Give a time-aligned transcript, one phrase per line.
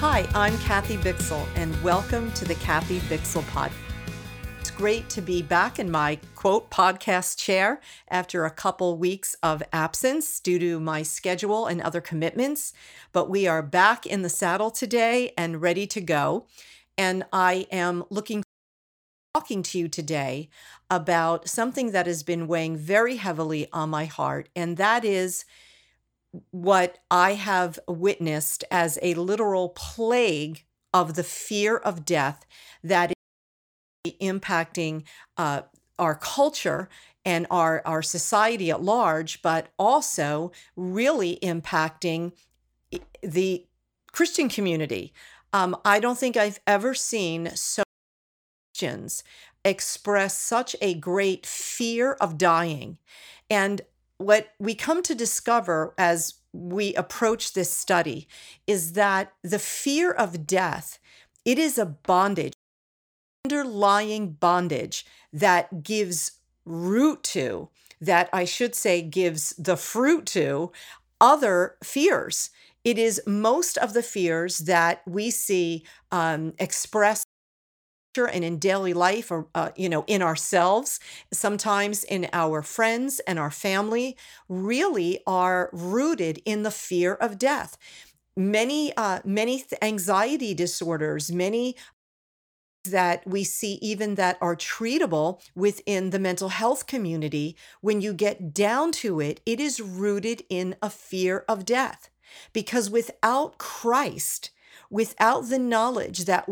[0.00, 3.70] Hi, I'm Kathy Bixel, and welcome to the Kathy Bixel Pod.
[4.58, 9.62] It's great to be back in my quote podcast chair after a couple weeks of
[9.74, 12.72] absence due to my schedule and other commitments.
[13.12, 16.46] But we are back in the saddle today and ready to go.
[16.96, 18.42] And I am looking
[19.34, 20.48] talking to you today
[20.88, 25.44] about something that has been weighing very heavily on my heart, and that is
[26.50, 32.46] what I have witnessed as a literal plague of the fear of death
[32.82, 33.12] that
[34.04, 35.04] is impacting
[35.36, 35.62] uh,
[35.98, 36.88] our culture
[37.24, 42.32] and our, our society at large, but also really impacting
[43.22, 43.66] the
[44.12, 45.12] Christian community.
[45.52, 49.24] Um, I don't think I've ever seen so many Christians
[49.64, 52.98] express such a great fear of dying.
[53.50, 53.82] And
[54.20, 58.28] what we come to discover as we approach this study
[58.66, 60.98] is that the fear of death
[61.44, 62.52] it is a bondage
[63.44, 66.32] underlying bondage that gives
[66.64, 67.68] root to
[68.00, 70.70] that i should say gives the fruit to
[71.20, 72.50] other fears.
[72.82, 77.26] It is most of the fears that we see um, expressed
[78.18, 80.98] and in daily life or uh, you know in ourselves
[81.32, 84.16] sometimes in our friends and our family
[84.48, 87.78] really are rooted in the fear of death.
[88.36, 91.76] Many uh, many anxiety disorders many
[92.84, 98.54] that we see even that are treatable within the mental health community when you get
[98.54, 102.10] down to it it is rooted in a fear of death.
[102.52, 104.50] Because without Christ
[104.90, 106.48] without the knowledge that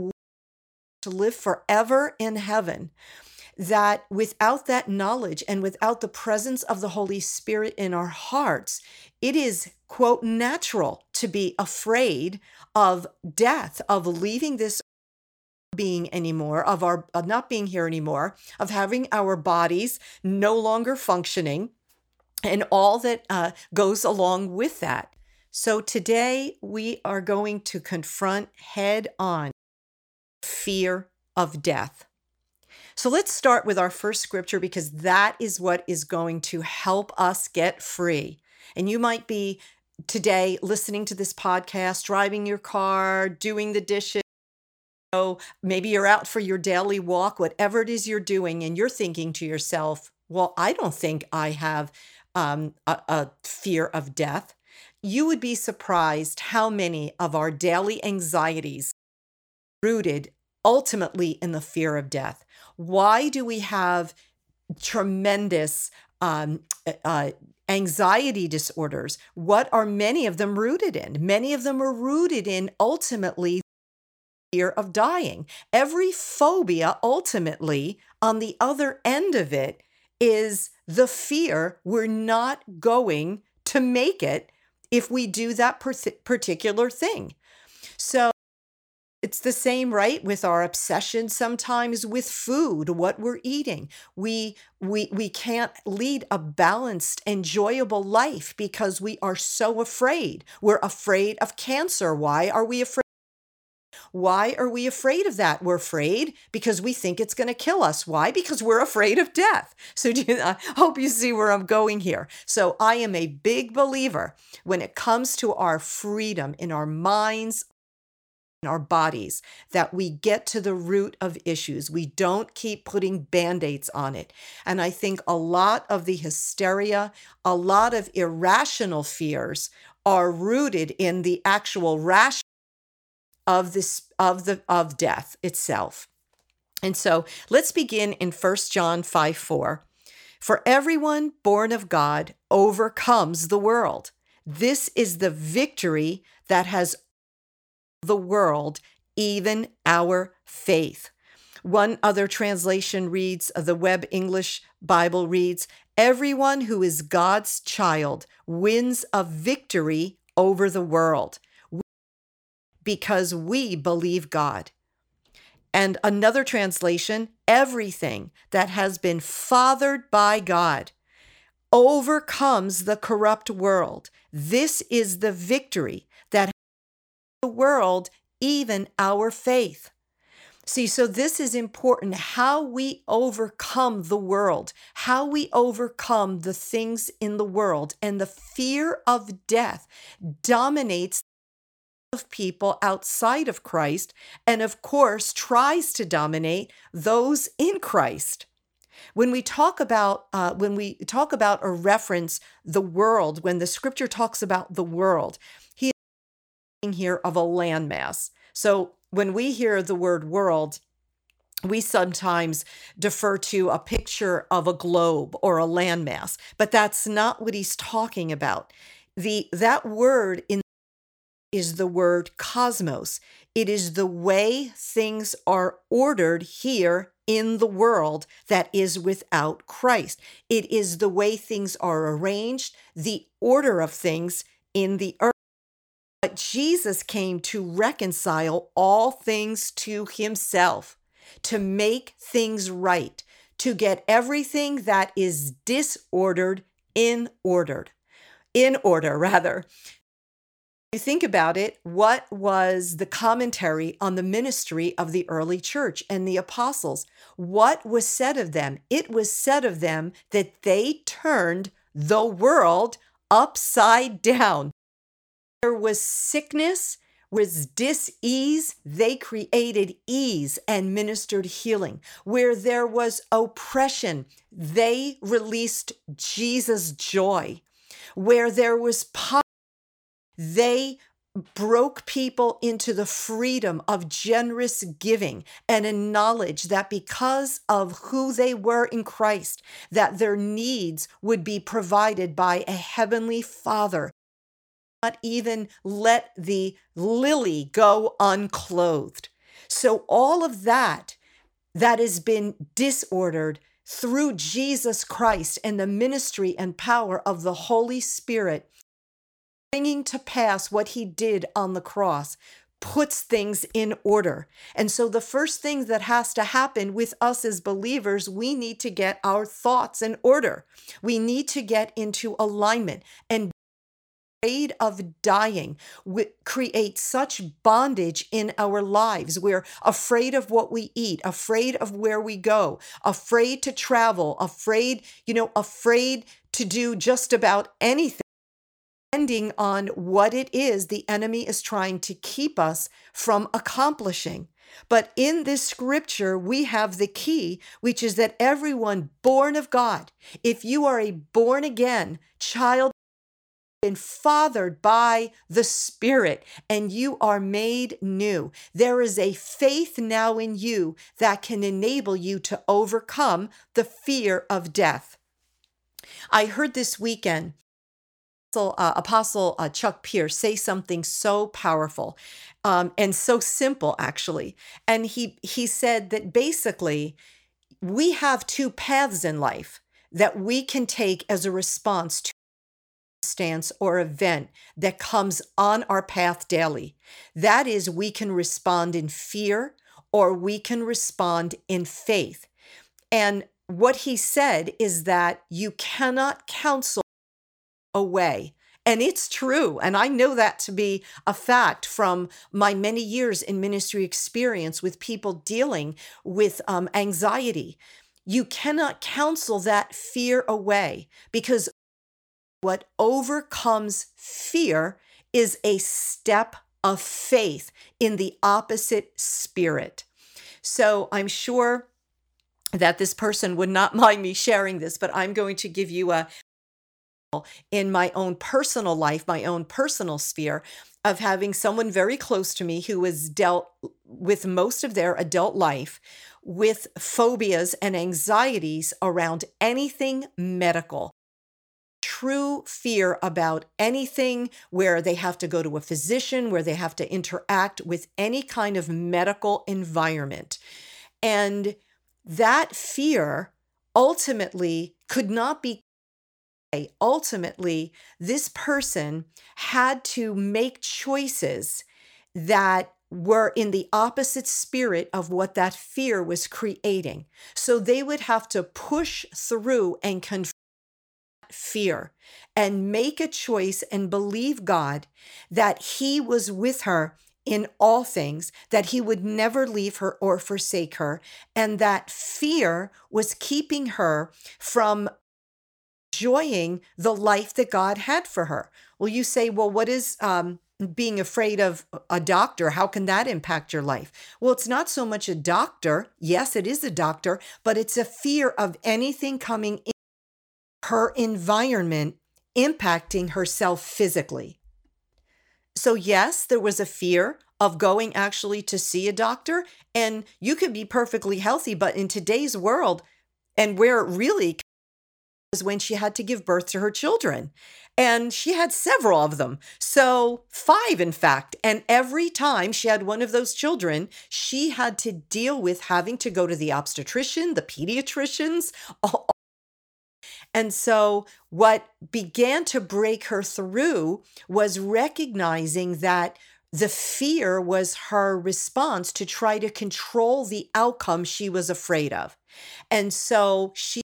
[1.02, 2.90] to live forever in heaven
[3.58, 8.80] that without that knowledge and without the presence of the Holy Spirit in our hearts,
[9.20, 12.38] it is, quote, natural to be afraid
[12.74, 14.80] of death, of leaving this
[15.74, 20.96] being anymore, of our of not being here anymore, of having our bodies no longer
[20.96, 21.70] functioning,
[22.42, 25.12] and all that uh, goes along with that.
[25.50, 29.50] So today we are going to confront head on
[30.58, 32.06] fear of death.
[32.94, 37.12] So let's start with our first scripture because that is what is going to help
[37.16, 38.40] us get free.
[38.74, 39.60] And you might be
[40.06, 44.22] today listening to this podcast, driving your car, doing the dishes.
[45.12, 48.88] Oh, maybe you're out for your daily walk, whatever it is you're doing, and you're
[48.88, 51.92] thinking to yourself, well, I don't think I have
[52.34, 54.54] um, a, a fear of death.
[55.02, 58.92] You would be surprised how many of our daily anxieties
[59.82, 60.32] rooted
[60.68, 62.44] ultimately in the fear of death.
[62.76, 64.12] Why do we have
[64.78, 65.90] tremendous
[66.20, 66.60] um,
[67.06, 67.30] uh,
[67.70, 69.16] anxiety disorders?
[69.32, 71.24] What are many of them rooted in?
[71.24, 73.62] Many of them are rooted in ultimately
[74.52, 75.46] fear of dying.
[75.72, 79.82] Every phobia, ultimately, on the other end of it,
[80.20, 84.52] is the fear we're not going to make it
[84.90, 87.34] if we do that particular thing.
[87.96, 88.32] So,
[89.28, 95.06] it's the same right with our obsession sometimes with food what we're eating we we
[95.12, 101.56] we can't lead a balanced enjoyable life because we are so afraid we're afraid of
[101.56, 103.02] cancer why are we afraid
[104.12, 105.62] why are we afraid of that?
[105.62, 108.06] We're afraid because we think it's going to kill us.
[108.06, 108.30] Why?
[108.30, 109.74] Because we're afraid of death.
[109.94, 112.28] So you, I hope you see where I'm going here.
[112.46, 114.34] So I am a big believer
[114.64, 117.66] when it comes to our freedom in our minds,
[118.66, 121.90] our bodies that we get to the root of issues.
[121.90, 124.32] We don't keep putting band aids on it.
[124.66, 127.12] And I think a lot of the hysteria,
[127.44, 129.70] a lot of irrational fears
[130.04, 132.42] are rooted in the actual ration
[133.46, 136.08] of this of the of death itself.
[136.82, 139.84] And so let's begin in 1 John 5 4.
[140.40, 144.10] For everyone born of God overcomes the world.
[144.46, 146.96] This is the victory that has
[148.02, 148.80] the world,
[149.16, 151.10] even our faith.
[151.62, 155.66] One other translation reads, the Web English Bible reads,
[155.96, 161.40] Everyone who is God's child wins a victory over the world
[162.84, 164.70] because we believe God.
[165.74, 170.92] And another translation, everything that has been fathered by God
[171.72, 174.08] overcomes the corrupt world.
[174.32, 176.07] This is the victory
[177.42, 179.90] the world, even our faith.
[180.66, 187.10] See, so this is important how we overcome the world, how we overcome the things
[187.20, 187.94] in the world.
[188.02, 189.86] And the fear of death
[190.42, 191.22] dominates
[192.12, 194.12] of people outside of Christ,
[194.46, 198.46] and of course, tries to dominate those in Christ.
[199.14, 203.66] When we talk about uh, when we talk about or reference the world, when the
[203.66, 205.38] scripture talks about the world,
[206.82, 208.30] here of a landmass.
[208.52, 210.78] So when we hear the word world,
[211.64, 212.64] we sometimes
[212.98, 217.74] defer to a picture of a globe or a landmass, but that's not what he's
[217.74, 218.72] talking about.
[219.16, 220.60] The that word in
[221.50, 223.18] is the word cosmos.
[223.54, 230.20] It is the way things are ordered here in the world that is without Christ.
[230.48, 234.44] It is the way things are arranged, the order of things
[234.74, 235.32] in the earth.
[236.20, 240.96] But Jesus came to reconcile all things to himself,
[241.42, 243.22] to make things right,
[243.58, 247.90] to get everything that is disordered in ordered.
[248.54, 249.64] In order, rather
[250.92, 256.02] you think about it, what was the commentary on the ministry of the early church
[256.08, 257.04] and the apostles?
[257.36, 258.78] What was said of them?
[258.88, 262.96] It was said of them that they turned the world
[263.30, 264.70] upside down.
[265.62, 266.98] There was sickness,
[267.32, 272.00] was dis-ease, they created ease and ministered healing.
[272.22, 277.60] Where there was oppression, they released Jesus' joy.
[278.14, 279.42] Where there was poverty,
[280.36, 280.98] they
[281.54, 288.32] broke people into the freedom of generous giving and a knowledge that because of who
[288.32, 294.10] they were in Christ that their needs would be provided by a heavenly father
[295.02, 299.28] not even let the lily go unclothed
[299.68, 301.16] so all of that
[301.74, 308.00] that has been disordered through Jesus Christ and the ministry and power of the Holy
[308.00, 308.68] Spirit
[309.72, 312.36] bringing to pass what he did on the cross
[312.80, 314.46] puts things in order.
[314.74, 318.78] And so the first thing that has to happen with us as believers, we need
[318.80, 320.64] to get our thoughts in order.
[321.02, 323.50] We need to get into alignment and
[324.42, 325.76] afraid of dying
[326.44, 329.38] create such bondage in our lives.
[329.38, 335.02] We're afraid of what we eat, afraid of where we go, afraid to travel, afraid,
[335.26, 338.20] you know, afraid to do just about anything
[339.10, 344.46] depending on what it is the enemy is trying to keep us from accomplishing.
[344.90, 350.12] But in this scripture, we have the key, which is that everyone born of God,
[350.44, 352.92] if you are a born again child,
[353.80, 358.50] been fathered by the Spirit and you are made new.
[358.74, 364.46] There is a faith now in you that can enable you to overcome the fear
[364.50, 365.16] of death.
[366.30, 367.52] I heard this weekend
[368.54, 372.16] Apostle, uh, Apostle uh, Chuck Pierce say something so powerful
[372.64, 374.56] um, and so simple, actually.
[374.86, 377.14] And he he said that basically
[377.82, 382.32] we have two paths in life that we can take as a response to
[383.28, 386.96] stance or event that comes on our path daily.
[387.34, 389.74] That is, we can respond in fear
[390.12, 392.46] or we can respond in faith.
[393.12, 397.02] And what he said is that you cannot counsel
[397.94, 398.54] away.
[398.86, 399.78] And it's true.
[399.80, 404.82] And I know that to be a fact from my many years in ministry experience
[404.82, 405.94] with people dealing
[406.24, 407.76] with um, anxiety.
[408.24, 411.68] You cannot counsel that fear away because
[412.60, 414.98] what overcomes fear
[415.32, 420.04] is a step of faith in the opposite spirit.
[420.62, 421.88] So I'm sure
[422.72, 426.12] that this person would not mind me sharing this, but I'm going to give you
[426.12, 426.28] a,
[427.70, 430.62] in my own personal life, my own personal sphere
[431.04, 433.70] of having someone very close to me who was dealt
[434.04, 436.00] with most of their adult life
[436.42, 441.12] with phobias and anxieties around anything medical.
[442.18, 446.96] True fear about anything where they have to go to a physician, where they have
[446.96, 450.58] to interact with any kind of medical environment.
[451.22, 451.76] And
[452.24, 453.52] that fear
[453.94, 455.84] ultimately could not be
[457.00, 461.84] ultimately, this person had to make choices
[462.34, 467.26] that were in the opposite spirit of what that fear was creating.
[467.54, 470.57] So they would have to push through and confront
[471.52, 472.12] fear
[472.54, 475.06] and make a choice and believe God
[475.50, 480.38] that He was with her in all things, that He would never leave her or
[480.38, 481.20] forsake her,
[481.56, 485.08] and that fear was keeping her from
[486.12, 488.70] enjoying the life that God had for her.
[488.98, 490.58] Well, you say, well, what is um,
[490.94, 494.12] being afraid of a doctor, how can that impact your life?
[494.40, 496.08] Well, it's not so much a doctor.
[496.18, 499.92] Yes, it is a doctor, but it's a fear of anything coming in
[500.88, 502.16] her environment
[502.56, 504.58] impacting herself physically.
[505.76, 509.64] So, yes, there was a fear of going actually to see a doctor,
[509.94, 513.02] and you could be perfectly healthy, but in today's world,
[513.56, 514.58] and where it really
[515.52, 517.50] was when she had to give birth to her children.
[517.96, 519.58] And she had several of them.
[519.80, 521.56] So, five, in fact.
[521.64, 526.16] And every time she had one of those children, she had to deal with having
[526.18, 528.72] to go to the obstetrician, the pediatricians.
[530.54, 536.38] And so, what began to break her through was recognizing that
[536.72, 542.36] the fear was her response to try to control the outcome she was afraid of.
[542.90, 544.02] And so, she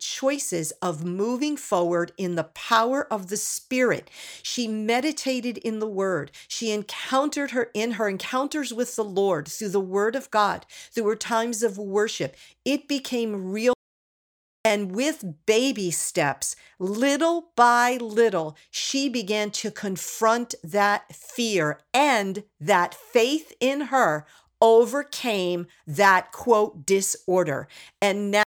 [0.00, 4.10] choices of moving forward in the power of the spirit.
[4.42, 6.32] She meditated in the word.
[6.48, 11.06] She encountered her in her encounters with the lord through the word of god through
[11.06, 12.34] her times of worship.
[12.64, 13.74] It became real
[14.64, 22.94] and with baby steps, little by little, she began to confront that fear, and that
[22.94, 24.26] faith in her
[24.60, 27.68] overcame that quote disorder.
[28.02, 28.42] And now,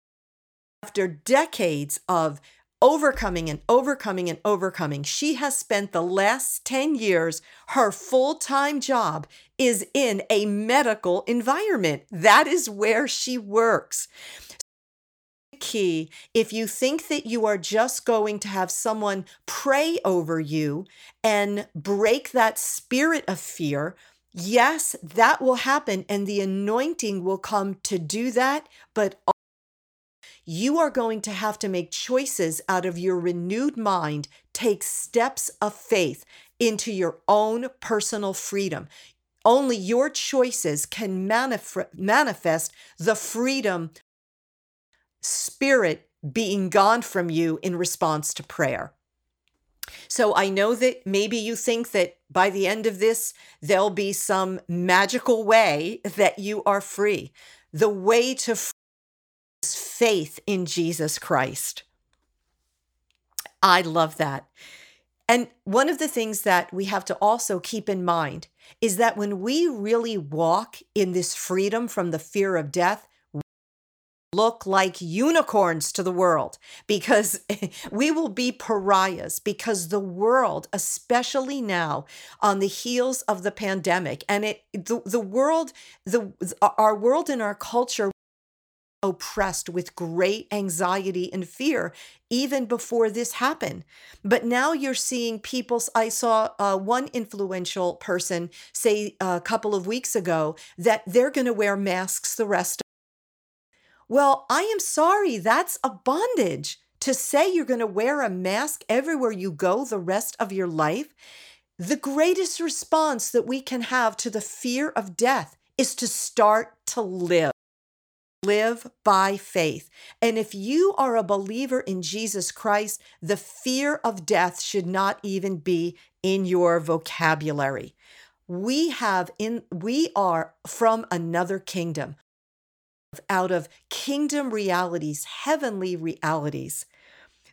[0.82, 2.40] after decades of
[2.80, 8.80] overcoming and overcoming and overcoming, she has spent the last 10 years, her full time
[8.80, 9.26] job
[9.58, 12.04] is in a medical environment.
[12.10, 14.08] That is where she works
[15.60, 20.86] key if you think that you are just going to have someone pray over you
[21.22, 23.96] and break that spirit of fear.
[24.32, 28.68] Yes, that will happen, and the anointing will come to do that.
[28.94, 29.20] But
[30.44, 35.50] you are going to have to make choices out of your renewed mind, take steps
[35.60, 36.24] of faith
[36.58, 38.88] into your own personal freedom.
[39.44, 43.90] Only your choices can manif- manifest the freedom,
[45.20, 48.92] spirit being gone from you in response to prayer.
[50.06, 53.32] So I know that maybe you think that by the end of this,
[53.62, 57.32] there'll be some magical way that you are free.
[57.72, 58.56] The way to
[59.62, 61.84] faith in Jesus Christ.
[63.62, 64.48] I love that.
[65.28, 68.48] And one of the things that we have to also keep in mind
[68.80, 73.06] is that when we really walk in this freedom from the fear of death,
[74.32, 77.40] look like unicorns to the world because
[77.90, 82.04] we will be pariahs because the world especially now
[82.40, 85.73] on the heels of the pandemic and it the, the world
[86.04, 86.30] the
[86.76, 88.11] our world and our culture
[89.02, 91.94] oppressed with great anxiety and fear
[92.30, 93.85] even before this happened.
[94.25, 95.80] But now you're seeing people.
[95.94, 101.47] I saw uh, one influential person say a couple of weeks ago that they're going
[101.47, 102.82] to wear masks the rest.
[104.08, 106.78] Well, I am sorry, that's a bondage.
[107.00, 110.66] To say you're going to wear a mask everywhere you go the rest of your
[110.66, 111.14] life,
[111.78, 116.74] the greatest response that we can have to the fear of death is to start
[116.86, 117.52] to live
[118.44, 119.90] live by faith.
[120.22, 125.18] And if you are a believer in Jesus Christ, the fear of death should not
[125.22, 127.94] even be in your vocabulary.
[128.46, 132.16] We have in we are from another kingdom
[133.28, 136.84] out of kingdom realities, heavenly realities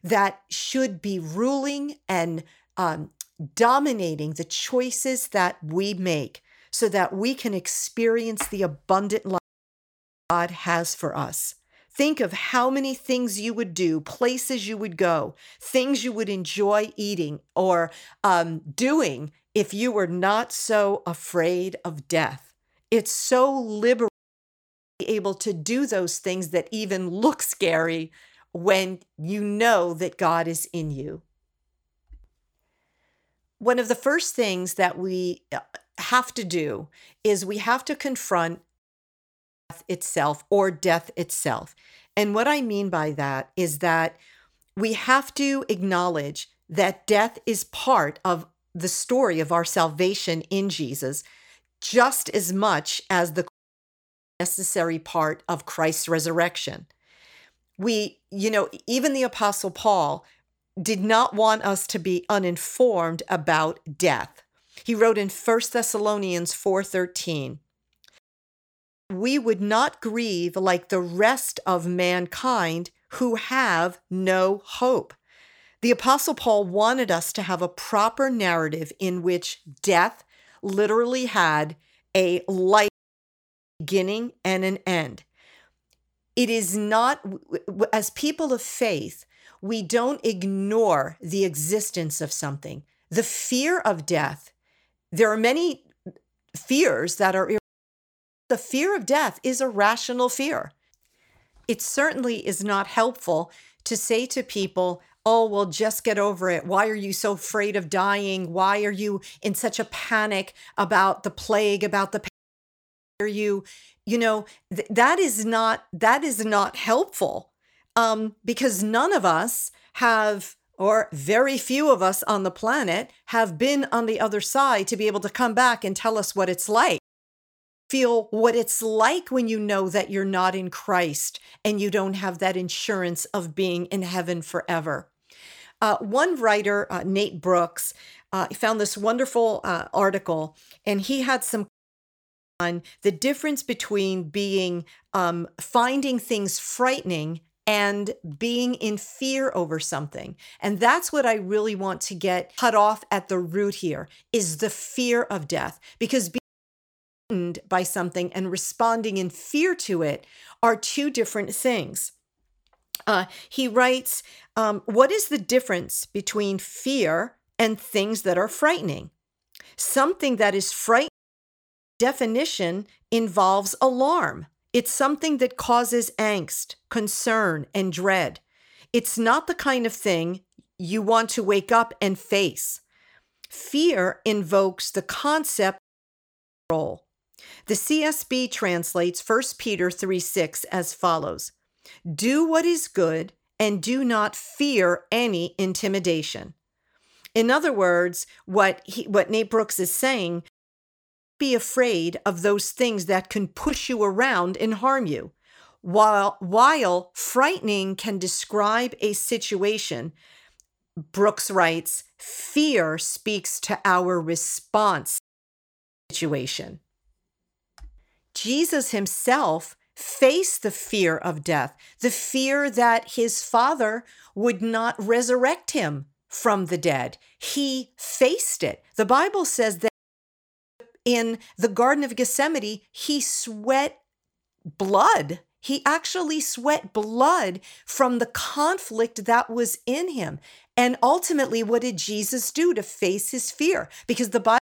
[0.03, 2.43] that should be ruling and
[2.77, 3.09] um,
[3.55, 9.39] dominating the choices that we make so that we can experience the abundant life
[10.29, 11.55] God has for us.
[11.89, 16.27] Think of how many things you would do, places you would go, things you would
[16.27, 17.89] enjoy eating or
[18.21, 22.51] um, doing if you were not so afraid of death.
[22.91, 24.09] It's so liberating
[24.99, 28.11] able to do those things that even look scary
[28.51, 31.21] when you know that God is in you.
[33.57, 35.59] One of the first things that we uh,
[35.97, 36.87] have to do
[37.23, 38.61] is we have to confront
[39.69, 41.75] death itself or death itself.
[42.15, 44.15] And what I mean by that is that
[44.77, 50.69] we have to acknowledge that death is part of the story of our salvation in
[50.69, 51.23] Jesus
[51.81, 53.45] just as much as the
[54.39, 56.87] necessary part of Christ's resurrection.
[57.77, 60.25] We, you know, even the Apostle Paul
[60.81, 64.43] did not want us to be uninformed about death.
[64.83, 67.59] He wrote in 1 Thessalonians 4:13,
[69.09, 75.13] we would not grieve like the rest of mankind who have no hope.
[75.81, 80.23] The Apostle Paul wanted us to have a proper narrative in which death
[80.61, 81.75] literally had
[82.15, 82.89] a life
[83.79, 85.23] beginning and an end.
[86.35, 87.21] It is not,
[87.93, 89.25] as people of faith,
[89.61, 92.83] we don't ignore the existence of something.
[93.09, 94.51] The fear of death,
[95.11, 95.83] there are many
[96.55, 97.51] fears that are,
[98.49, 100.71] the fear of death is a rational fear.
[101.67, 103.51] It certainly is not helpful
[103.85, 106.65] to say to people, oh, well, just get over it.
[106.65, 108.53] Why are you so afraid of dying?
[108.53, 112.21] Why are you in such a panic about the plague, about the
[113.23, 113.63] you
[114.05, 117.51] you know th- that is not that is not helpful
[117.95, 123.57] um, because none of us have or very few of us on the planet have
[123.57, 126.49] been on the other side to be able to come back and tell us what
[126.49, 126.99] it's like
[127.89, 132.15] feel what it's like when you know that you're not in Christ and you don't
[132.15, 135.07] have that insurance of being in heaven forever.
[135.81, 137.93] Uh, one writer, uh, Nate Brooks,
[138.31, 140.55] uh, found this wonderful uh, article,
[140.85, 141.67] and he had some
[142.59, 150.35] on the difference between being um, finding things frightening and being in fear over something.
[150.61, 154.57] And that's what I really want to get cut off at the root here is
[154.57, 156.39] the fear of death because being
[157.29, 160.25] frightened by something and responding in fear to it
[160.61, 162.11] are two different things.
[163.07, 164.23] Uh, he writes,
[164.55, 169.09] um, What is the difference between fear and things that are frightening?
[169.75, 171.09] Something that is frightening
[171.97, 174.47] definition involves alarm.
[174.73, 178.39] It's something that causes angst, concern, and dread.
[178.91, 180.41] It's not the kind of thing
[180.77, 182.81] you want to wake up and face.
[183.49, 185.77] Fear invokes the concept
[186.69, 187.05] of role.
[187.67, 191.51] The CSB translates 1 Peter 3 6 as follows
[192.13, 196.53] Do what is good and do not fear any intimidation.
[197.33, 200.43] In other words, what, he, what Nate Brooks is saying
[201.37, 205.31] be afraid of those things that can push you around and harm you.
[205.81, 210.13] While, while frightening can describe a situation,
[211.11, 215.19] Brooks writes, fear speaks to our response
[216.09, 216.79] situation.
[218.33, 225.71] Jesus himself faced the fear of death, the fear that his father would not resurrect
[225.71, 227.17] him from the dead.
[227.39, 228.83] He faced it.
[228.95, 229.89] The Bible says that
[231.05, 233.99] in the Garden of Gethsemane, he sweat
[234.65, 235.39] blood.
[235.61, 240.39] He actually sweat blood from the conflict that was in him.
[240.75, 243.89] And ultimately, what did Jesus do to face his fear?
[244.07, 244.59] Because the Bible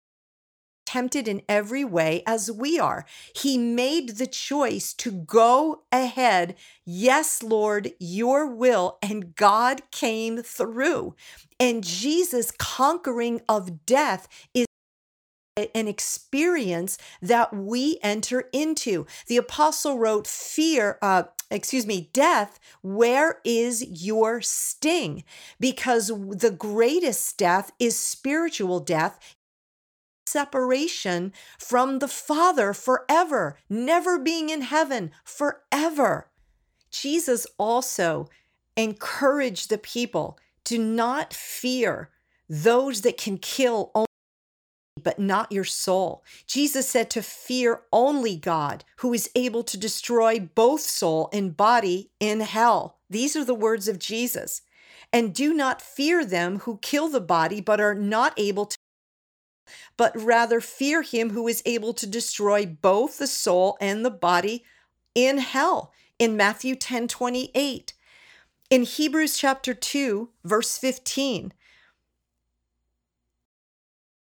[0.87, 3.07] tempted in every way as we are.
[3.35, 6.55] He made the choice to go ahead.
[6.85, 8.99] Yes, Lord, your will.
[9.01, 11.15] And God came through.
[11.59, 14.67] And Jesus' conquering of death is
[15.57, 19.07] an experience that we enter into.
[19.27, 25.25] The apostle wrote, Fear, uh, excuse me, death, where is your sting?
[25.61, 29.37] Because the greatest death is spiritual death.
[30.27, 36.31] Separation from the Father forever, never being in heaven forever.
[36.91, 38.29] Jesus also
[38.75, 42.09] encouraged the people to not fear
[42.49, 43.91] those that can kill
[45.03, 46.25] but not your soul.
[46.47, 52.11] Jesus said to fear only God, who is able to destroy both soul and body
[52.21, 52.99] in hell.
[53.09, 54.63] These are the words of Jesus.
[55.13, 58.77] And do not fear them who kill the body, but are not able to,
[59.97, 64.65] but rather fear him who is able to destroy both the soul and the body
[65.15, 65.93] in hell.
[66.19, 67.95] In Matthew 10 28.
[68.71, 71.53] In Hebrews chapter 2, verse 15,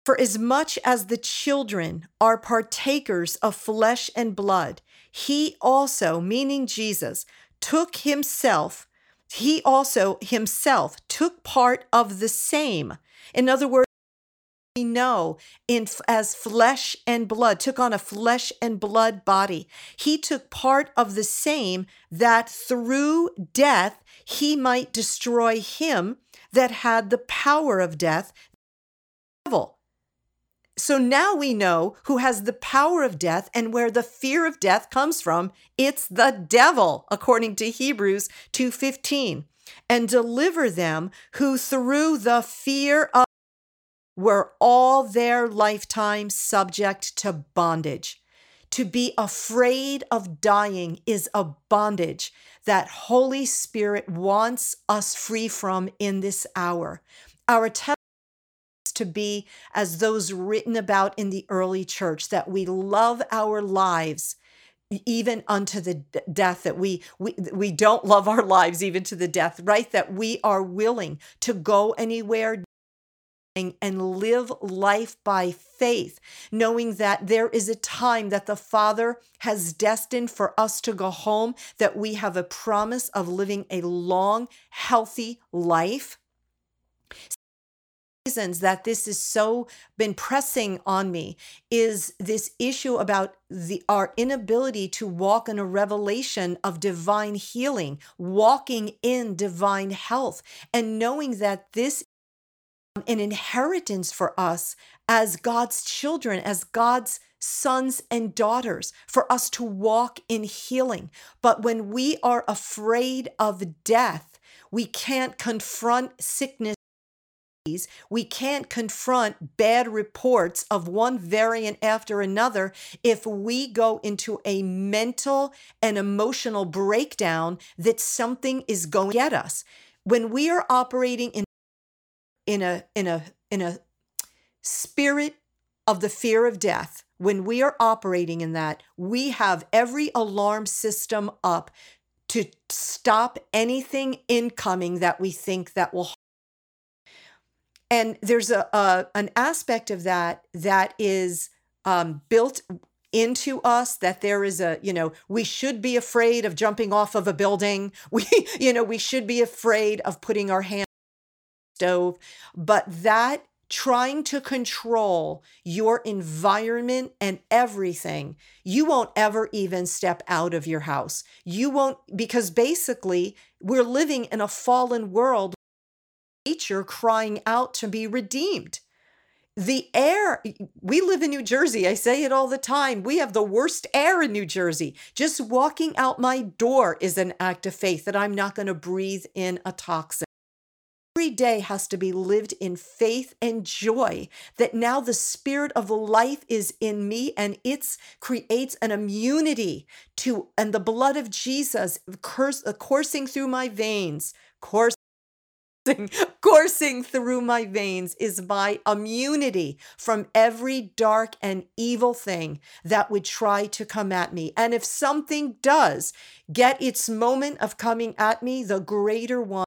[0.06, 6.66] for as much as the children are partakers of flesh and blood, he also, meaning
[6.66, 7.26] Jesus,
[7.60, 8.88] took himself,
[9.32, 12.98] he also himself took part of the same.
[13.34, 13.86] In other words,
[14.76, 15.38] we know
[15.68, 19.68] in as flesh and blood took on a flesh and blood body.
[19.98, 26.18] He took part of the same that through death he might destroy him
[26.54, 28.32] that had the power of death.
[29.44, 29.78] Devil
[30.82, 34.60] so now we know who has the power of death and where the fear of
[34.60, 35.52] death comes from.
[35.78, 39.46] It's the devil, according to Hebrews 2:15.
[39.88, 43.26] And deliver them who through the fear of
[44.17, 48.22] were all their lifetime subject to bondage.
[48.72, 52.34] To be afraid of dying is a bondage
[52.65, 57.02] that Holy Spirit wants us free from in this hour.
[57.48, 58.01] Our testimony
[59.02, 64.36] to be as those written about in the early church that we love our lives
[65.06, 69.28] even unto the death that we we we don't love our lives even to the
[69.28, 72.64] death right that we are willing to go anywhere
[73.56, 76.20] and live life by faith,
[76.54, 81.10] knowing that there is a time that the Father has destined for us to go
[81.10, 86.18] home, that we have a promise of living a long, healthy life.
[88.28, 91.38] Reasons that this is so been pressing on me
[91.72, 98.00] is this issue about the our inability to walk in a revelation of divine healing,
[98.20, 102.04] walking in divine health, and knowing that this
[103.08, 104.76] an inheritance for us
[105.10, 111.10] as God's children, as God's sons and daughters, for us to walk in healing.
[111.42, 116.76] But when we are afraid of death, we can't confront sickness.
[118.10, 124.63] We can't confront bad reports of one variant after another if we go into a
[124.63, 129.63] mental and emotional breakdown that something is going to get us.
[130.04, 131.43] When we are operating in
[132.47, 133.78] in a in a in a
[134.63, 135.36] spirit
[135.86, 140.65] of the fear of death when we are operating in that we have every alarm
[140.65, 141.69] system up
[142.28, 146.10] to stop anything incoming that we think that will
[147.91, 151.51] and there's a, a an aspect of that that is
[151.86, 152.62] um, built
[153.12, 157.13] into us that there is a you know we should be afraid of jumping off
[157.13, 158.25] of a building we
[158.60, 160.86] you know we should be afraid of putting our hand
[161.82, 162.19] stove,
[162.56, 170.54] but that trying to control your environment and everything, you won't ever even step out
[170.54, 171.23] of your house.
[171.45, 175.56] You won't, because basically, we're living in a fallen world,
[176.45, 178.80] nature crying out to be redeemed.
[179.58, 180.41] The air,
[180.82, 181.88] we live in New Jersey.
[181.88, 183.04] I say it all the time.
[183.04, 184.95] We have the worst air in New Jersey.
[185.13, 188.73] Just walking out my door is an act of faith that I'm not going to
[188.73, 190.25] breathe in a toxin.
[191.17, 195.89] Every day has to be lived in faith and joy that now the spirit of
[195.89, 201.99] life is in me and it creates an immunity to, and the blood of Jesus
[202.21, 204.95] course, coursing through my veins, coursing
[206.41, 213.26] coursing through my veins is my immunity from every dark and evil thing that would
[213.26, 214.54] try to come at me.
[214.56, 216.13] And if something does
[216.52, 219.65] get its moment of coming at me, the greater one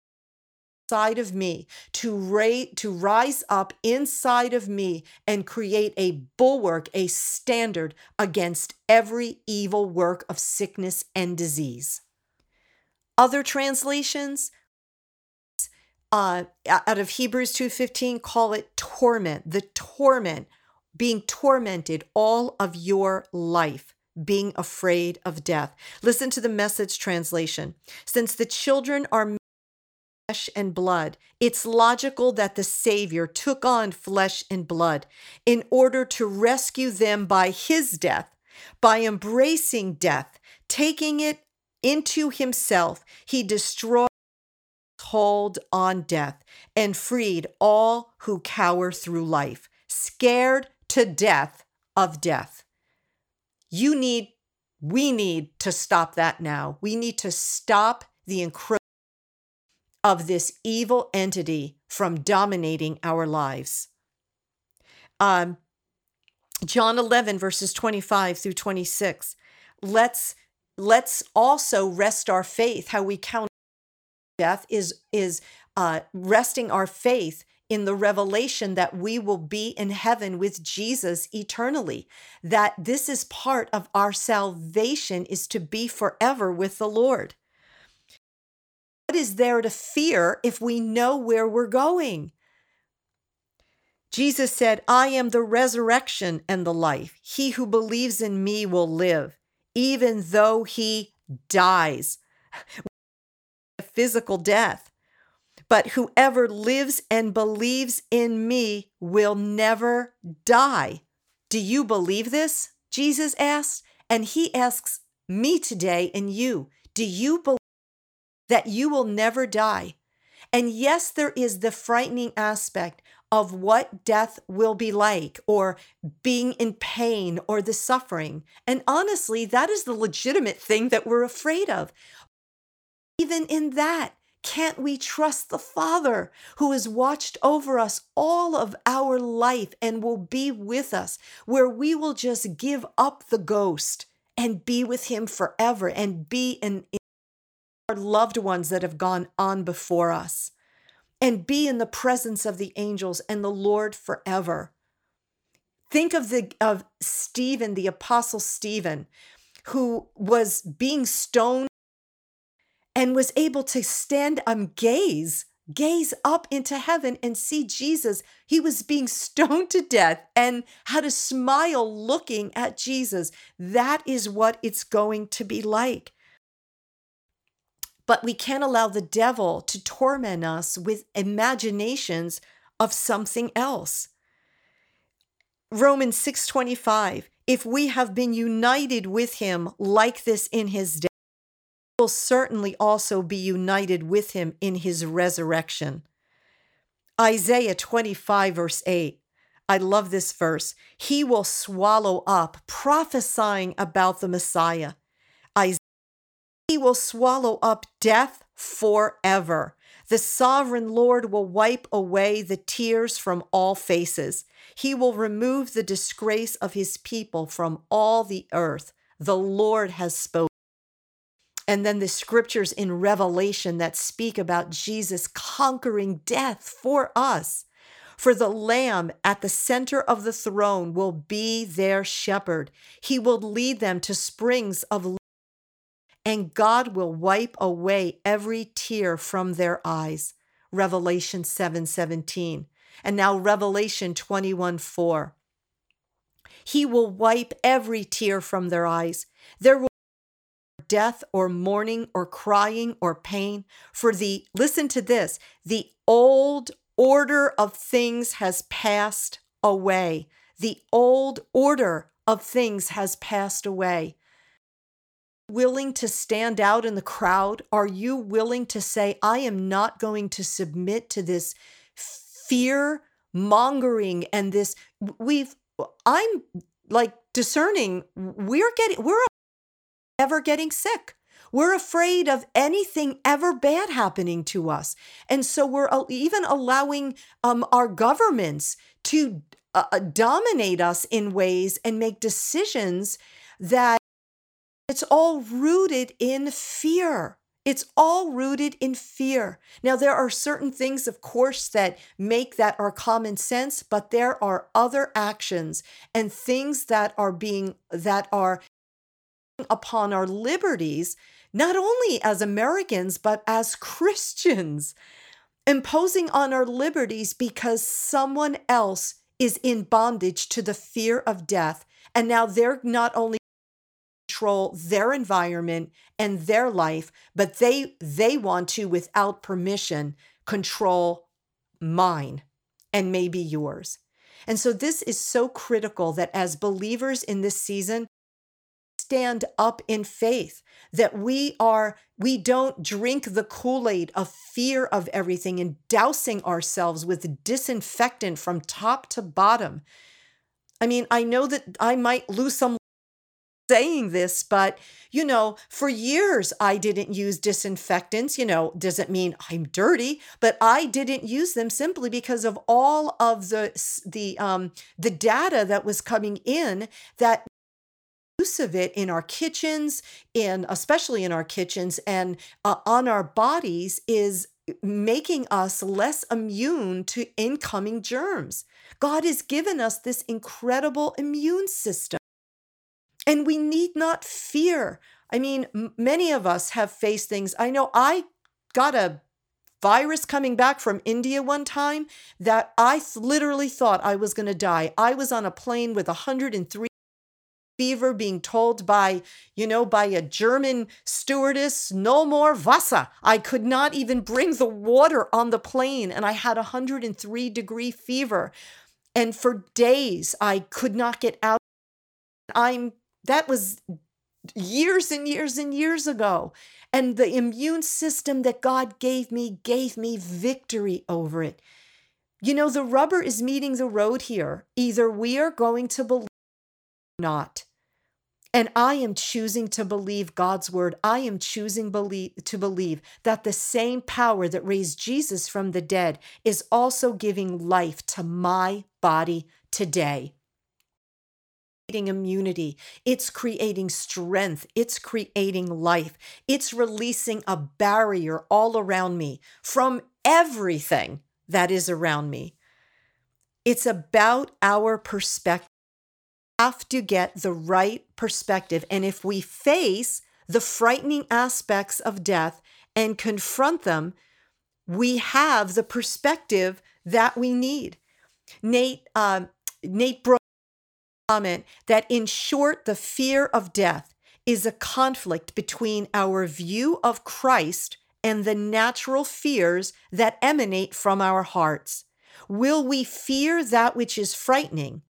[0.85, 6.91] inside of me to rate to rise up inside of me and create a bulwark
[6.93, 12.03] a standard against every evil work of sickness and disease
[13.17, 14.51] other translations
[16.15, 20.47] uh, out of hebrews 2.15 call it torment the torment
[20.97, 27.75] being tormented all of your life being afraid of death listen to the message translation
[28.05, 29.37] since the children are
[30.29, 31.19] flesh and blood.
[31.39, 35.07] It's logical that the Savior took on flesh and blood
[35.45, 38.35] in order to rescue them by his death,
[38.81, 41.41] by embracing death, taking it
[41.83, 43.05] into himself.
[43.27, 44.09] He destroyed
[45.15, 46.43] hold on death
[46.75, 51.65] and freed all who cower through life, scared to death
[51.97, 52.65] of death.
[53.71, 54.31] You need,
[54.81, 56.79] we need to stop that now.
[56.81, 58.81] We need to stop the encroachment
[60.03, 63.91] of this evil entity from dominating our lives.
[65.21, 65.59] Um,
[66.65, 69.37] John 11 verses 25 through 26.
[69.81, 70.35] Let's
[70.77, 72.89] let's also rest our faith.
[72.89, 73.49] How we count
[74.39, 75.41] death is is
[75.77, 81.29] uh, resting our faith in the revelation that we will be in heaven with Jesus
[81.33, 82.07] eternally.
[82.43, 87.35] That this is part of our salvation is to be forever with the Lord.
[89.09, 92.33] What is there to fear if we know where we're going?
[94.13, 97.19] Jesus said, I am the resurrection and the life.
[97.21, 99.39] He who believes in me will live,
[99.75, 101.15] even though he
[101.49, 102.19] dies.
[103.95, 104.91] Physical death.
[105.69, 111.03] But whoever lives and believes in me will never die.
[111.49, 112.71] Do you believe this?
[112.91, 113.83] Jesus asked.
[114.11, 117.59] And he asks me today and you, do you believe?
[118.49, 119.95] that you will never die.
[120.53, 123.03] And yes, there is the frightening aspect
[123.33, 125.77] of what death will be like or
[126.23, 128.45] being in pain or the suffering.
[128.67, 131.93] And honestly, that is the legitimate thing that we're afraid of.
[133.19, 138.77] Even in that, can't we trust the Father who has watched over us all of
[138.85, 144.07] our life and will be with us, where we will just give up the ghost
[144.37, 146.85] and be with Him forever and be in,
[147.89, 150.53] our loved ones that have gone on before us
[151.21, 154.73] and be in the presence of the angels and the Lord forever.
[155.91, 159.07] Think of the of Stephen, the apostle Stephen,
[159.69, 161.69] who was being stoned
[162.95, 168.23] and was able to stand and um, gaze gaze up into heaven and see Jesus.
[168.47, 173.31] He was being stoned to death and had a smile looking at Jesus.
[173.59, 176.13] That is what it's going to be like.
[178.07, 182.41] But we can't allow the devil to torment us with imaginations
[182.79, 184.09] of something else.
[185.73, 191.14] Romans 6:25 If we have been united with him like this in his death
[192.05, 196.03] will certainly also be united with him in his resurrection.
[197.19, 199.23] Isaiah 25, verse 8.
[199.71, 200.75] I love this verse.
[200.99, 204.93] He will swallow up, prophesying about the Messiah.
[205.57, 205.79] Isaiah,
[206.69, 209.75] he will swallow up death forever.
[210.11, 214.45] The sovereign Lord will wipe away the tears from all faces.
[214.75, 218.93] He will remove the disgrace of his people from all the earth.
[219.19, 220.54] The Lord has spoken
[221.67, 227.65] and then the scriptures in Revelation that speak about Jesus conquering death for us.
[228.17, 232.71] For the Lamb at the center of the throne will be their shepherd.
[233.01, 235.17] He will lead them to springs of
[236.25, 240.35] and God will wipe away every tear from their eyes.
[240.73, 241.87] Revelation 7:17.
[241.87, 242.67] 7,
[243.05, 245.35] and now Revelation 21 4.
[246.65, 249.27] He will wipe every tear from their eyes.
[249.61, 249.89] There will
[250.89, 253.65] death or mourning or crying or pain.
[253.93, 260.29] For the, listen to this, the old order of things has passed away.
[260.59, 264.17] The old order of things has passed away.
[265.51, 267.63] Willing to stand out in the crowd?
[267.71, 271.55] Are you willing to say, I am not going to submit to this
[271.95, 274.75] fear mongering and this?
[275.19, 275.55] We've,
[276.07, 276.43] I'm
[276.89, 279.19] like discerning, we're getting, we're
[280.19, 281.17] ever getting sick.
[281.53, 284.97] We're afraid of anything ever bad happening to us.
[285.29, 291.79] And so we're even allowing um, our governments to uh, uh, dominate us in ways
[291.85, 293.19] and make decisions
[293.61, 293.99] that
[294.89, 297.39] it's all rooted in fear.
[297.65, 299.59] It's all rooted in fear.
[299.83, 304.43] Now, there are certain things, of course, that make that our common sense, but there
[304.45, 305.83] are other actions
[306.15, 308.61] and things that are being, that are
[309.71, 311.17] upon our liberties,
[311.53, 314.95] not only as Americans, but as Christians,
[315.67, 321.85] imposing on our liberties because someone else is in bondage to the fear of death.
[322.15, 323.39] And now they're not only
[324.29, 331.29] control their environment and their life, but they they want to, without permission, control
[331.81, 332.43] mine
[332.93, 333.99] and maybe yours.
[334.47, 338.07] And so this is so critical that as believers in this season,
[339.15, 340.61] stand up in faith,
[340.93, 346.43] that we are, we don't drink the Kool Aid of fear of everything and dousing
[346.43, 349.83] ourselves with disinfectant from top to bottom.
[350.81, 352.77] I mean, I know that I might lose some
[353.71, 354.79] saying this, but
[355.13, 358.37] you know, for years I didn't use disinfectants.
[358.37, 363.17] You know, doesn't mean I'm dirty, but I didn't use them simply because of all
[363.21, 363.73] of the
[364.05, 367.47] the um the data that was coming in that
[368.45, 370.03] use of it in our kitchens,
[370.35, 374.49] in especially in our kitchens and uh, on our bodies is
[374.83, 378.67] making us less immune to incoming germs.
[379.01, 382.19] God has given us this incredible immune system.
[383.27, 385.01] And we need not fear.
[385.33, 387.55] I mean, m- many of us have faced things.
[387.59, 388.25] I know I
[388.75, 389.23] got a
[389.81, 392.07] virus coming back from India one time
[392.39, 394.93] that I th- literally thought I was going to die.
[394.99, 396.89] I was on a plane with 103
[397.77, 399.23] fever being told by,
[399.55, 403.09] you know, by a German stewardess, no more Wasser.
[403.23, 407.91] I could not even bring the water on the plane and I had 103 degree
[407.91, 408.53] fever.
[409.15, 411.59] And for days I could not get out.
[412.55, 412.93] I'm
[413.25, 413.81] that was
[414.55, 416.53] years and years and years ago.
[416.93, 421.61] And the immune system that God gave me gave me victory over it.
[422.41, 424.67] You know, the rubber is meeting the road here.
[424.77, 426.29] Either we are going to believe
[427.19, 427.65] not.
[428.55, 430.95] And I am choosing to believe God's word.
[431.03, 435.83] I am choosing believe, to believe that the same power that raised Jesus from the
[435.83, 440.35] dead is also giving life to my body today.
[441.89, 449.41] Creating immunity, it's creating strength, it's creating life, it's releasing a barrier all around me
[449.63, 452.55] from everything that is around me.
[453.65, 455.69] It's about our perspective
[456.59, 458.85] have to get the right perspective.
[458.91, 462.61] And if we face the frightening aspects of death
[462.95, 464.15] and confront them,
[464.87, 467.97] we have the perspective that we need.
[468.63, 469.47] Nate, uh,
[469.83, 470.45] Nate Brooks
[471.29, 474.15] comment that in short, the fear of death
[474.47, 481.21] is a conflict between our view of Christ and the natural fears that emanate from
[481.21, 482.05] our hearts.
[482.49, 485.03] Will we fear that which is frightening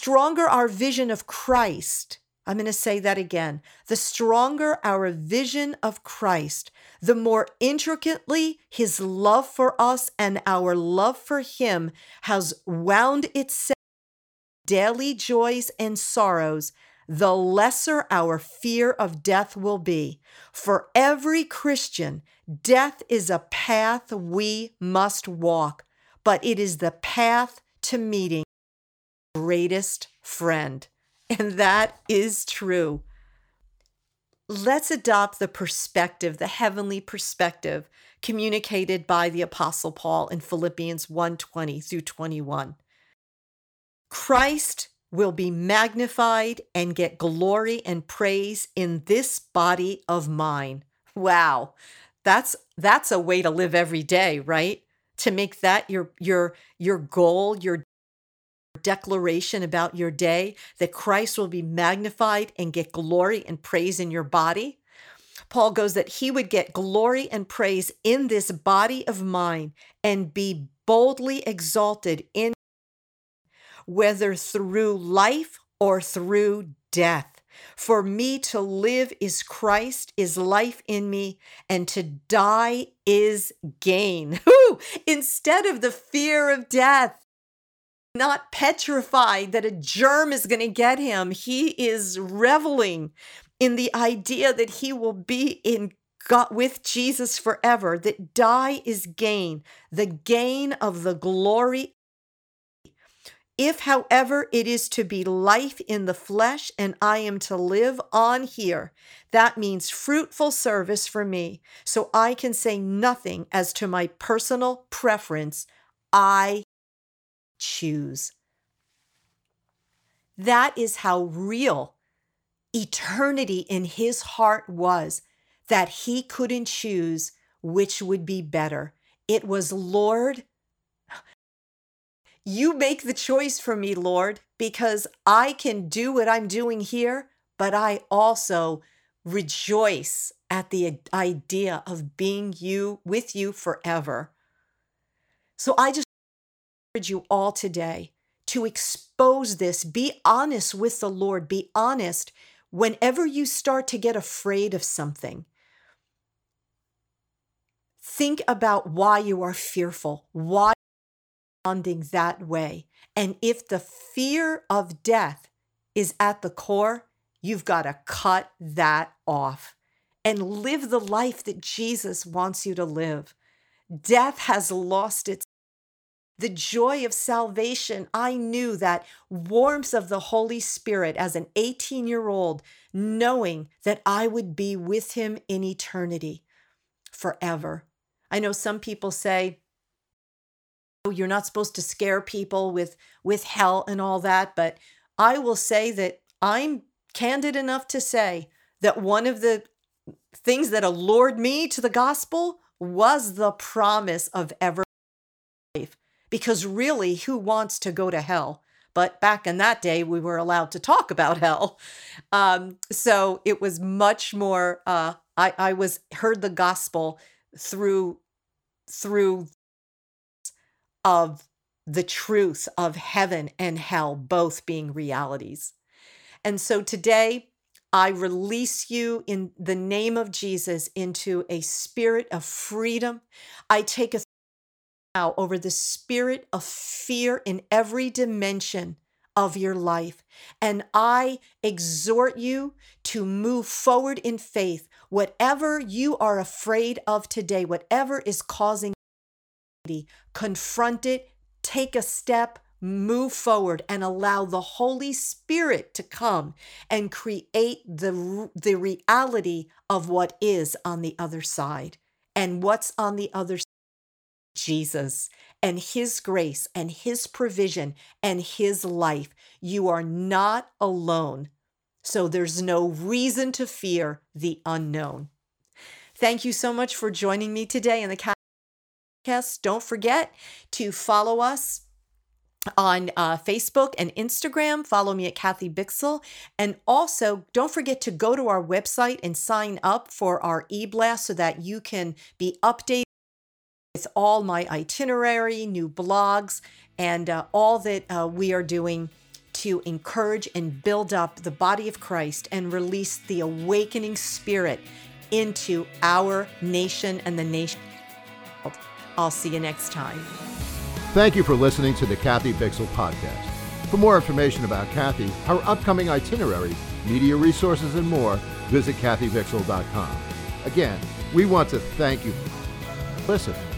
[0.00, 3.60] stronger our vision of Christ, I'm going to say that again.
[3.86, 6.70] The stronger our vision of Christ,
[7.02, 11.90] the more intricately his love for us and our love for him
[12.22, 13.76] has wound itself
[14.64, 16.72] daily joys and sorrows,
[17.06, 20.18] the lesser our fear of death will be.
[20.50, 22.22] For every Christian,
[22.62, 25.84] death is a path we must walk,
[26.24, 28.44] but it is the path to meeting
[29.34, 30.86] greatest friend.
[31.38, 33.02] And that is true.
[34.48, 37.88] Let's adopt the perspective, the heavenly perspective
[38.20, 42.74] communicated by the apostle Paul in Philippians 1:20 through 21.
[44.08, 50.84] Christ will be magnified and get glory and praise in this body of mine.
[51.14, 51.74] Wow.
[52.24, 54.82] That's that's a way to live every day, right?
[55.18, 57.84] To make that your your your goal, your
[58.82, 64.10] declaration about your day that Christ will be magnified and get glory and praise in
[64.10, 64.78] your body.
[65.48, 69.72] Paul goes that he would get glory and praise in this body of mine
[70.04, 72.52] and be boldly exalted in
[73.86, 77.26] whether through life or through death.
[77.76, 81.38] For me to live is Christ, is life in me,
[81.68, 84.40] and to die is gain.
[85.06, 87.26] Instead of the fear of death,
[88.14, 91.30] not petrified that a germ is going to get him.
[91.30, 93.12] He is reveling
[93.58, 95.92] in the idea that he will be in
[96.28, 101.94] God with Jesus forever, that die is gain, the gain of the glory.
[103.56, 108.00] If, however, it is to be life in the flesh and I am to live
[108.10, 108.92] on here,
[109.32, 111.60] that means fruitful service for me.
[111.84, 115.66] So I can say nothing as to my personal preference.
[116.10, 116.64] I
[117.60, 118.32] choose.
[120.36, 121.94] That is how real
[122.72, 125.22] eternity in his heart was
[125.68, 128.94] that he couldn't choose which would be better.
[129.28, 130.44] It was, Lord,
[132.44, 137.28] you make the choice for me, Lord, because I can do what I'm doing here,
[137.58, 138.82] but I also
[139.24, 144.32] rejoice at the idea of being you with you forever.
[145.58, 146.06] So I just
[146.98, 148.10] you all today
[148.46, 149.84] to expose this.
[149.84, 151.46] Be honest with the Lord.
[151.46, 152.32] Be honest
[152.70, 155.44] whenever you start to get afraid of something.
[158.02, 160.72] Think about why you are fearful, why
[161.64, 162.86] responding that way.
[163.14, 165.48] And if the fear of death
[165.94, 167.06] is at the core,
[167.40, 169.76] you've got to cut that off
[170.24, 173.34] and live the life that Jesus wants you to live.
[174.02, 175.46] Death has lost its
[176.40, 178.08] the joy of salvation.
[178.14, 184.00] I knew that warmth of the Holy Spirit as an 18 year old, knowing that
[184.06, 186.42] I would be with Him in eternity
[187.12, 187.84] forever.
[188.30, 189.58] I know some people say,
[191.04, 194.78] oh, you're not supposed to scare people with, with hell and all that, but
[195.18, 198.48] I will say that I'm candid enough to say
[198.80, 199.64] that one of the
[200.34, 204.84] things that allured me to the gospel was the promise of ever
[205.74, 205.99] life
[206.30, 208.62] because really, who wants to go to hell?
[208.94, 211.78] But back in that day, we were allowed to talk about hell.
[212.32, 214.82] Um, so it was much more.
[214.86, 217.18] Uh, I, I was heard the gospel
[217.56, 218.18] through
[218.90, 219.46] through
[221.04, 221.48] of
[221.86, 225.72] the truth of heaven and hell both being realities.
[226.44, 227.48] And so today,
[227.92, 233.20] I release you in the name of Jesus into a spirit of freedom.
[233.68, 234.20] I take a
[235.14, 238.96] now over the spirit of fear in every dimension
[239.36, 240.22] of your life.
[240.60, 244.88] And I exhort you to move forward in faith.
[245.08, 248.92] Whatever you are afraid of today, whatever is causing
[250.34, 251.30] confront it,
[251.62, 256.54] take a step, move forward, and allow the Holy Spirit to come
[256.88, 261.96] and create the, the reality of what is on the other side.
[262.36, 263.69] And what's on the other side?
[264.64, 265.28] Jesus
[265.62, 269.30] and His grace and His provision and His life.
[269.60, 271.48] You are not alone.
[272.02, 275.28] So there's no reason to fear the unknown.
[276.14, 278.16] Thank you so much for joining me today in the
[279.26, 279.62] podcast.
[279.62, 280.34] Don't forget
[280.72, 281.82] to follow us
[282.76, 284.86] on uh, Facebook and Instagram.
[284.86, 286.22] Follow me at Kathy Bixel.
[286.58, 290.86] And also, don't forget to go to our website and sign up for our e
[290.86, 293.04] blast so that you can be updated
[294.00, 296.62] with all my itinerary, new blogs,
[296.96, 299.10] and uh, all that uh, we are doing
[299.52, 304.80] to encourage and build up the body of Christ and release the awakening spirit
[305.30, 307.78] into our nation and the nation.
[309.18, 310.18] I'll see you next time.
[311.12, 313.44] Thank you for listening to the Kathy Bixel podcast.
[313.90, 316.74] For more information about Kathy, her upcoming itinerary,
[317.06, 318.36] media resources, and more,
[318.68, 320.16] visit kathybixel.com.
[320.64, 320.98] Again,
[321.34, 323.69] we want to thank you for listening